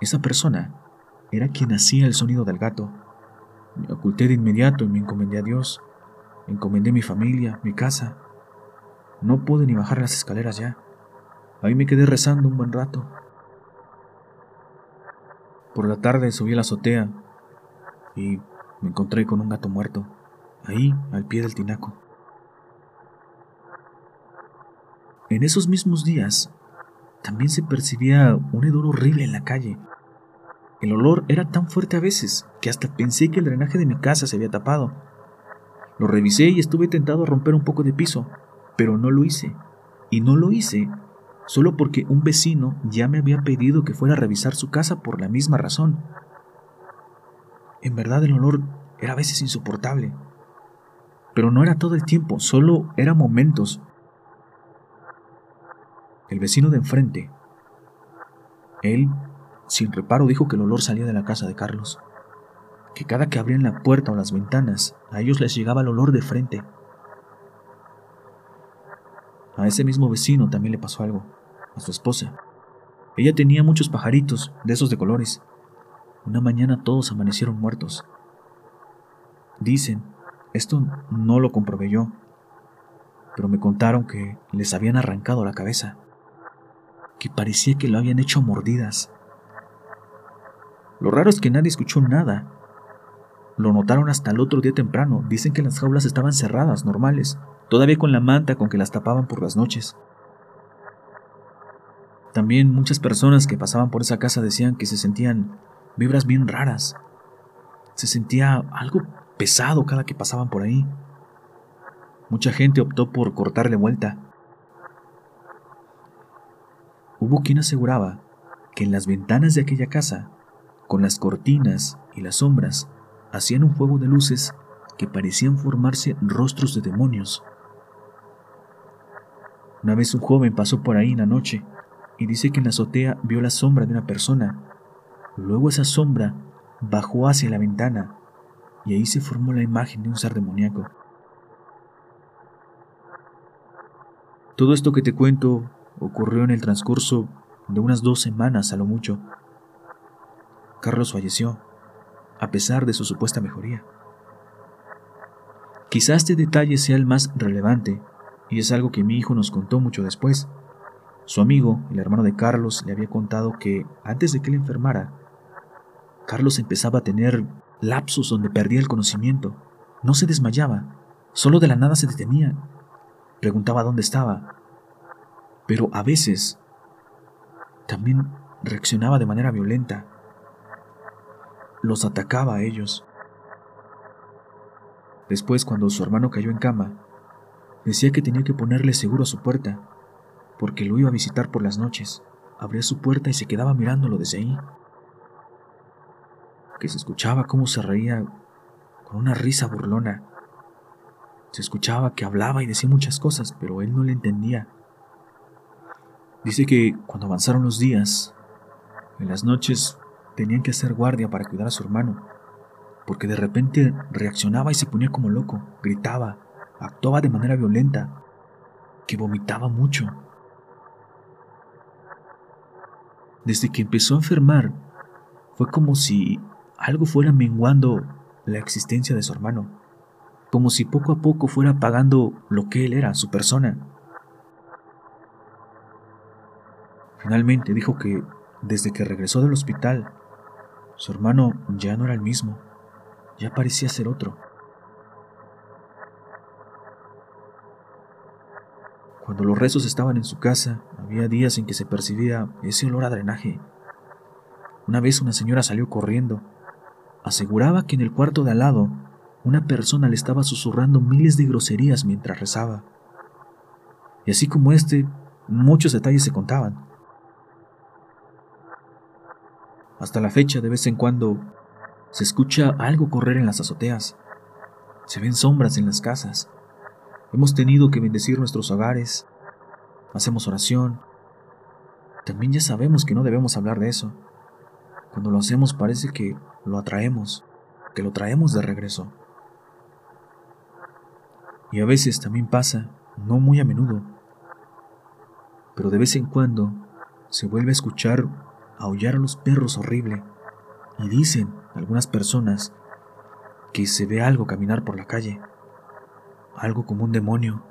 Esa 0.00 0.20
persona 0.20 0.74
era 1.30 1.48
quien 1.48 1.72
hacía 1.72 2.06
el 2.06 2.14
sonido 2.14 2.44
del 2.44 2.58
gato. 2.58 2.90
Me 3.76 3.92
oculté 3.92 4.28
de 4.28 4.34
inmediato 4.34 4.84
y 4.84 4.88
me 4.88 4.98
encomendé 4.98 5.38
a 5.38 5.42
Dios. 5.42 5.80
Encomendé 6.46 6.92
mi 6.92 7.02
familia, 7.02 7.58
mi 7.62 7.72
casa. 7.72 8.18
No 9.22 9.44
pude 9.44 9.64
ni 9.64 9.74
bajar 9.74 10.00
las 10.00 10.12
escaleras 10.12 10.58
ya. 10.58 10.76
Ahí 11.62 11.74
me 11.74 11.86
quedé 11.86 12.04
rezando 12.04 12.48
un 12.48 12.56
buen 12.56 12.72
rato. 12.72 13.06
Por 15.74 15.88
la 15.88 15.96
tarde 15.96 16.32
subí 16.32 16.52
a 16.52 16.56
la 16.56 16.60
azotea 16.60 17.08
y 18.14 18.38
me 18.80 18.90
encontré 18.90 19.24
con 19.26 19.40
un 19.40 19.48
gato 19.48 19.68
muerto, 19.68 20.06
ahí 20.64 20.94
al 21.12 21.24
pie 21.24 21.42
del 21.42 21.54
tinaco. 21.54 21.94
En 25.30 25.42
esos 25.44 25.66
mismos 25.66 26.04
días 26.04 26.52
también 27.22 27.48
se 27.48 27.62
percibía 27.62 28.38
un 28.52 28.64
hedor 28.64 28.84
horrible 28.86 29.24
en 29.24 29.32
la 29.32 29.44
calle. 29.44 29.78
El 30.82 30.92
olor 30.92 31.24
era 31.28 31.50
tan 31.50 31.70
fuerte 31.70 31.96
a 31.96 32.00
veces 32.00 32.46
que 32.60 32.68
hasta 32.68 32.94
pensé 32.94 33.30
que 33.30 33.38
el 33.38 33.46
drenaje 33.46 33.78
de 33.78 33.86
mi 33.86 33.96
casa 33.96 34.26
se 34.26 34.36
había 34.36 34.50
tapado. 34.50 34.92
Lo 35.98 36.06
revisé 36.06 36.44
y 36.44 36.58
estuve 36.58 36.88
tentado 36.88 37.22
a 37.22 37.26
romper 37.26 37.54
un 37.54 37.64
poco 37.64 37.82
de 37.82 37.92
piso, 37.92 38.26
pero 38.76 38.98
no 38.98 39.10
lo 39.10 39.24
hice. 39.24 39.54
Y 40.10 40.20
no 40.20 40.36
lo 40.36 40.52
hice 40.52 40.90
solo 41.46 41.76
porque 41.76 42.06
un 42.08 42.22
vecino 42.22 42.76
ya 42.84 43.08
me 43.08 43.18
había 43.18 43.42
pedido 43.42 43.84
que 43.84 43.94
fuera 43.94 44.14
a 44.14 44.18
revisar 44.18 44.54
su 44.54 44.70
casa 44.70 45.02
por 45.02 45.20
la 45.20 45.28
misma 45.28 45.56
razón. 45.56 46.02
En 47.82 47.96
verdad 47.96 48.24
el 48.24 48.32
olor 48.32 48.60
era 48.98 49.12
a 49.12 49.16
veces 49.16 49.42
insoportable. 49.42 50.12
Pero 51.34 51.50
no 51.50 51.62
era 51.62 51.76
todo 51.76 51.94
el 51.94 52.04
tiempo, 52.04 52.38
solo 52.40 52.92
eran 52.96 53.16
momentos. 53.16 53.80
El 56.28 56.38
vecino 56.38 56.70
de 56.70 56.78
enfrente. 56.78 57.30
Él, 58.82 59.08
sin 59.66 59.92
reparo, 59.92 60.26
dijo 60.26 60.48
que 60.48 60.56
el 60.56 60.62
olor 60.62 60.82
salía 60.82 61.04
de 61.04 61.12
la 61.12 61.24
casa 61.24 61.46
de 61.46 61.54
Carlos, 61.54 61.98
que 62.94 63.04
cada 63.04 63.28
que 63.28 63.38
abrían 63.38 63.62
la 63.62 63.82
puerta 63.82 64.12
o 64.12 64.14
las 64.14 64.32
ventanas, 64.32 64.96
a 65.10 65.20
ellos 65.20 65.40
les 65.40 65.54
llegaba 65.54 65.80
el 65.80 65.88
olor 65.88 66.12
de 66.12 66.22
frente. 66.22 66.62
A 69.56 69.66
ese 69.66 69.84
mismo 69.84 70.08
vecino 70.08 70.48
también 70.48 70.72
le 70.72 70.78
pasó 70.78 71.02
algo, 71.02 71.24
a 71.76 71.80
su 71.80 71.90
esposa. 71.90 72.36
Ella 73.16 73.34
tenía 73.34 73.62
muchos 73.62 73.88
pajaritos, 73.88 74.52
de 74.64 74.72
esos 74.72 74.88
de 74.88 74.96
colores. 74.96 75.42
Una 76.24 76.40
mañana 76.40 76.82
todos 76.82 77.12
amanecieron 77.12 77.60
muertos. 77.60 78.04
Dicen, 79.60 80.02
esto 80.54 80.82
no 81.10 81.40
lo 81.40 81.52
comprobé 81.52 81.90
yo, 81.90 82.08
pero 83.36 83.48
me 83.48 83.60
contaron 83.60 84.06
que 84.06 84.38
les 84.52 84.72
habían 84.74 84.96
arrancado 84.96 85.44
la 85.44 85.52
cabeza, 85.52 85.96
que 87.18 87.30
parecía 87.30 87.76
que 87.76 87.88
lo 87.88 87.98
habían 87.98 88.18
hecho 88.18 88.42
mordidas. 88.42 89.10
Lo 91.00 91.10
raro 91.10 91.30
es 91.30 91.40
que 91.40 91.50
nadie 91.50 91.68
escuchó 91.68 92.00
nada. 92.00 92.46
Lo 93.62 93.72
notaron 93.72 94.10
hasta 94.10 94.32
el 94.32 94.40
otro 94.40 94.60
día 94.60 94.72
temprano. 94.72 95.24
Dicen 95.28 95.52
que 95.52 95.62
las 95.62 95.78
jaulas 95.78 96.04
estaban 96.04 96.32
cerradas, 96.32 96.84
normales, 96.84 97.38
todavía 97.70 97.96
con 97.96 98.10
la 98.10 98.18
manta 98.18 98.56
con 98.56 98.68
que 98.68 98.76
las 98.76 98.90
tapaban 98.90 99.28
por 99.28 99.40
las 99.40 99.56
noches. 99.56 99.96
También 102.34 102.74
muchas 102.74 102.98
personas 102.98 103.46
que 103.46 103.56
pasaban 103.56 103.90
por 103.90 104.02
esa 104.02 104.18
casa 104.18 104.42
decían 104.42 104.74
que 104.74 104.86
se 104.86 104.96
sentían 104.96 105.60
vibras 105.96 106.26
bien 106.26 106.48
raras. 106.48 106.96
Se 107.94 108.08
sentía 108.08 108.64
algo 108.72 109.02
pesado 109.36 109.86
cada 109.86 110.02
que 110.02 110.16
pasaban 110.16 110.50
por 110.50 110.62
ahí. 110.62 110.84
Mucha 112.30 112.50
gente 112.50 112.80
optó 112.80 113.12
por 113.12 113.32
cortarle 113.32 113.76
vuelta. 113.76 114.18
Hubo 117.20 117.42
quien 117.42 117.60
aseguraba 117.60 118.22
que 118.74 118.82
en 118.82 118.90
las 118.90 119.06
ventanas 119.06 119.54
de 119.54 119.60
aquella 119.60 119.86
casa, 119.86 120.30
con 120.88 121.00
las 121.00 121.20
cortinas 121.20 121.96
y 122.16 122.22
las 122.22 122.36
sombras, 122.36 122.88
hacían 123.32 123.64
un 123.64 123.74
juego 123.74 123.98
de 123.98 124.06
luces 124.06 124.54
que 124.98 125.08
parecían 125.08 125.58
formarse 125.58 126.16
rostros 126.20 126.74
de 126.74 126.82
demonios. 126.82 127.42
Una 129.82 129.94
vez 129.94 130.14
un 130.14 130.20
joven 130.20 130.54
pasó 130.54 130.82
por 130.82 130.96
ahí 130.96 131.12
en 131.12 131.18
la 131.18 131.26
noche 131.26 131.64
y 132.18 132.26
dice 132.26 132.50
que 132.50 132.60
en 132.60 132.64
la 132.64 132.70
azotea 132.70 133.18
vio 133.22 133.40
la 133.40 133.50
sombra 133.50 133.86
de 133.86 133.92
una 133.92 134.06
persona. 134.06 134.60
Luego 135.36 135.68
esa 135.68 135.84
sombra 135.84 136.34
bajó 136.80 137.26
hacia 137.26 137.50
la 137.50 137.58
ventana 137.58 138.14
y 138.84 138.94
ahí 138.94 139.06
se 139.06 139.20
formó 139.20 139.52
la 139.52 139.62
imagen 139.62 140.02
de 140.02 140.10
un 140.10 140.16
ser 140.16 140.34
demoníaco. 140.34 140.88
Todo 144.56 144.74
esto 144.74 144.92
que 144.92 145.02
te 145.02 145.14
cuento 145.14 145.70
ocurrió 145.98 146.44
en 146.44 146.50
el 146.50 146.60
transcurso 146.60 147.28
de 147.68 147.80
unas 147.80 148.02
dos 148.02 148.20
semanas 148.20 148.72
a 148.72 148.76
lo 148.76 148.84
mucho. 148.84 149.18
Carlos 150.80 151.12
falleció, 151.12 151.58
a 152.42 152.50
pesar 152.50 152.86
de 152.86 152.92
su 152.92 153.04
supuesta 153.04 153.40
mejoría. 153.40 153.84
Quizás 155.90 156.16
este 156.16 156.34
detalle 156.34 156.76
sea 156.76 156.96
el 156.96 157.06
más 157.06 157.30
relevante, 157.36 158.02
y 158.50 158.58
es 158.58 158.72
algo 158.72 158.90
que 158.90 159.04
mi 159.04 159.16
hijo 159.16 159.32
nos 159.32 159.52
contó 159.52 159.78
mucho 159.78 160.02
después. 160.02 160.48
Su 161.24 161.40
amigo, 161.40 161.78
el 161.92 162.00
hermano 162.00 162.24
de 162.24 162.34
Carlos, 162.34 162.82
le 162.84 162.94
había 162.94 163.08
contado 163.08 163.52
que 163.60 163.86
antes 164.02 164.32
de 164.32 164.42
que 164.42 164.50
él 164.50 164.56
enfermara, 164.56 165.12
Carlos 166.26 166.58
empezaba 166.58 166.98
a 166.98 167.04
tener 167.04 167.44
lapsos 167.80 168.30
donde 168.30 168.50
perdía 168.50 168.80
el 168.80 168.88
conocimiento. 168.88 169.54
No 170.02 170.12
se 170.12 170.26
desmayaba, 170.26 170.96
solo 171.34 171.60
de 171.60 171.68
la 171.68 171.76
nada 171.76 171.94
se 171.94 172.08
detenía. 172.08 172.56
Preguntaba 173.40 173.84
dónde 173.84 174.02
estaba. 174.02 174.56
Pero 175.68 175.90
a 175.92 176.02
veces 176.02 176.58
también 177.86 178.32
reaccionaba 178.64 179.20
de 179.20 179.26
manera 179.26 179.52
violenta. 179.52 180.06
Los 181.82 182.04
atacaba 182.04 182.54
a 182.56 182.62
ellos. 182.62 183.04
Después, 185.28 185.64
cuando 185.64 185.90
su 185.90 186.02
hermano 186.02 186.30
cayó 186.30 186.50
en 186.50 186.58
cama, 186.58 187.02
Decía 187.84 188.12
que 188.12 188.22
tenía 188.22 188.44
que 188.44 188.54
ponerle 188.54 188.92
seguro 188.92 189.24
a 189.24 189.26
su 189.26 189.38
puerta, 189.38 189.80
porque 190.58 190.84
lo 190.84 190.98
iba 190.98 191.08
a 191.08 191.12
visitar 191.12 191.50
por 191.50 191.62
las 191.62 191.78
noches. 191.78 192.22
Abría 192.58 192.82
su 192.82 192.98
puerta 192.98 193.28
y 193.28 193.32
se 193.32 193.46
quedaba 193.46 193.74
mirándolo 193.74 194.18
desde 194.18 194.38
ahí. 194.38 194.58
Que 196.78 196.88
se 196.88 196.96
escuchaba 196.96 197.46
cómo 197.46 197.66
se 197.66 197.82
reía 197.82 198.24
con 199.04 199.16
una 199.16 199.34
risa 199.34 199.66
burlona. 199.66 200.22
Se 201.50 201.60
escuchaba 201.60 202.14
que 202.14 202.24
hablaba 202.24 202.62
y 202.62 202.66
decía 202.66 202.88
muchas 202.88 203.18
cosas, 203.18 203.56
pero 203.58 203.82
él 203.82 203.94
no 203.94 204.04
le 204.04 204.12
entendía. 204.12 204.68
Dice 206.44 206.66
que 206.66 206.96
cuando 207.06 207.26
avanzaron 207.26 207.64
los 207.64 207.78
días, 207.78 208.34
en 209.18 209.28
las 209.28 209.44
noches 209.44 209.98
tenían 210.36 210.62
que 210.62 210.70
hacer 210.70 210.94
guardia 210.94 211.30
para 211.30 211.44
cuidar 211.44 211.66
a 211.66 211.70
su 211.70 211.82
hermano, 211.82 212.26
porque 213.06 213.26
de 213.26 213.36
repente 213.36 213.94
reaccionaba 214.10 214.70
y 214.70 214.74
se 214.74 214.86
ponía 214.86 215.10
como 215.10 215.28
loco, 215.28 215.62
gritaba, 215.82 216.38
actuaba 216.78 217.20
de 217.20 217.28
manera 217.28 217.56
violenta, 217.56 218.22
que 219.06 219.16
vomitaba 219.16 219.68
mucho. 219.68 220.06
Desde 223.44 223.70
que 223.70 223.82
empezó 223.82 224.14
a 224.14 224.18
enfermar, 224.18 224.72
fue 225.56 225.66
como 225.68 225.94
si 225.94 226.40
algo 226.78 227.06
fuera 227.06 227.32
menguando 227.32 228.02
la 228.44 228.58
existencia 228.58 229.14
de 229.14 229.22
su 229.22 229.32
hermano, 229.32 229.66
como 230.50 230.70
si 230.70 230.84
poco 230.84 231.12
a 231.12 231.16
poco 231.16 231.48
fuera 231.48 231.70
apagando 231.70 232.32
lo 232.48 232.68
que 232.68 232.84
él 232.84 232.92
era, 232.92 233.14
su 233.14 233.30
persona. 233.30 233.76
Finalmente 237.18 237.72
dijo 237.72 237.98
que 237.98 238.22
desde 238.62 238.92
que 238.92 239.04
regresó 239.04 239.40
del 239.40 239.52
hospital, 239.52 240.12
su 241.02 241.10
hermano 241.10 241.54
ya 241.66 241.96
no 241.96 242.04
era 242.04 242.14
el 242.14 242.20
mismo, 242.20 242.60
ya 243.36 243.52
parecía 243.52 243.88
ser 243.88 244.06
otro. 244.06 244.36
Cuando 249.24 249.42
los 249.42 249.58
rezos 249.58 249.84
estaban 249.84 250.16
en 250.16 250.22
su 250.22 250.38
casa, 250.38 250.84
había 250.96 251.26
días 251.26 251.58
en 251.58 251.66
que 251.66 251.74
se 251.74 251.86
percibía 251.86 252.54
ese 252.62 252.86
olor 252.86 253.04
a 253.04 253.10
drenaje. 253.10 253.58
Una 254.86 255.00
vez 255.00 255.20
una 255.20 255.32
señora 255.32 255.64
salió 255.64 255.90
corriendo. 255.90 256.40
Aseguraba 257.24 257.84
que 257.84 257.96
en 257.96 258.02
el 258.02 258.12
cuarto 258.12 258.44
de 258.44 258.52
al 258.52 258.60
lado 258.60 258.88
una 259.42 259.66
persona 259.66 260.08
le 260.08 260.14
estaba 260.14 260.44
susurrando 260.44 261.00
miles 261.00 261.36
de 261.36 261.46
groserías 261.46 262.04
mientras 262.04 262.38
rezaba. 262.38 262.84
Y 264.24 264.30
así 264.30 264.46
como 264.46 264.70
este, 264.70 265.04
muchos 265.48 265.90
detalles 265.90 266.22
se 266.22 266.30
contaban. 266.30 266.91
Hasta 270.02 270.20
la 270.20 270.30
fecha, 270.30 270.60
de 270.60 270.68
vez 270.68 270.88
en 270.88 270.96
cuando, 270.96 271.38
se 272.10 272.24
escucha 272.24 272.74
algo 272.80 273.08
correr 273.08 273.36
en 273.36 273.46
las 273.46 273.60
azoteas. 273.60 274.16
Se 275.06 275.20
ven 275.20 275.32
sombras 275.32 275.78
en 275.78 275.86
las 275.86 276.00
casas. 276.00 276.50
Hemos 277.32 277.54
tenido 277.54 277.88
que 277.92 278.00
bendecir 278.00 278.36
nuestros 278.40 278.72
hogares, 278.72 279.28
hacemos 280.12 280.48
oración. 280.48 281.00
También 282.26 282.50
ya 282.50 282.58
sabemos 282.58 283.04
que 283.04 283.14
no 283.14 283.22
debemos 283.22 283.56
hablar 283.56 283.78
de 283.78 283.90
eso. 283.90 284.12
Cuando 285.12 285.30
lo 285.30 285.38
hacemos 285.38 285.72
parece 285.72 286.08
que 286.08 286.36
lo 286.64 286.78
atraemos, 286.78 287.44
que 287.94 288.02
lo 288.02 288.10
traemos 288.10 288.52
de 288.54 288.62
regreso. 288.62 289.06
Y 291.70 291.80
a 291.80 291.86
veces 291.86 292.18
también 292.18 292.48
pasa, 292.48 292.90
no 293.16 293.38
muy 293.38 293.60
a 293.60 293.64
menudo, 293.64 294.02
pero 295.76 295.90
de 295.90 295.98
vez 295.98 296.16
en 296.16 296.26
cuando 296.26 296.72
se 297.28 297.46
vuelve 297.46 297.70
a 297.70 297.78
escuchar 297.78 298.51
aullar 298.82 299.16
a 299.16 299.18
los 299.18 299.36
perros 299.36 299.78
horrible 299.78 300.22
y 300.98 301.08
dicen 301.08 301.54
algunas 301.74 302.06
personas 302.06 302.72
que 303.72 303.86
se 303.86 304.06
ve 304.06 304.22
algo 304.22 304.46
caminar 304.46 304.84
por 304.84 304.96
la 304.96 305.06
calle 305.06 305.40
algo 306.56 306.86
como 306.86 307.04
un 307.04 307.12
demonio. 307.12 307.62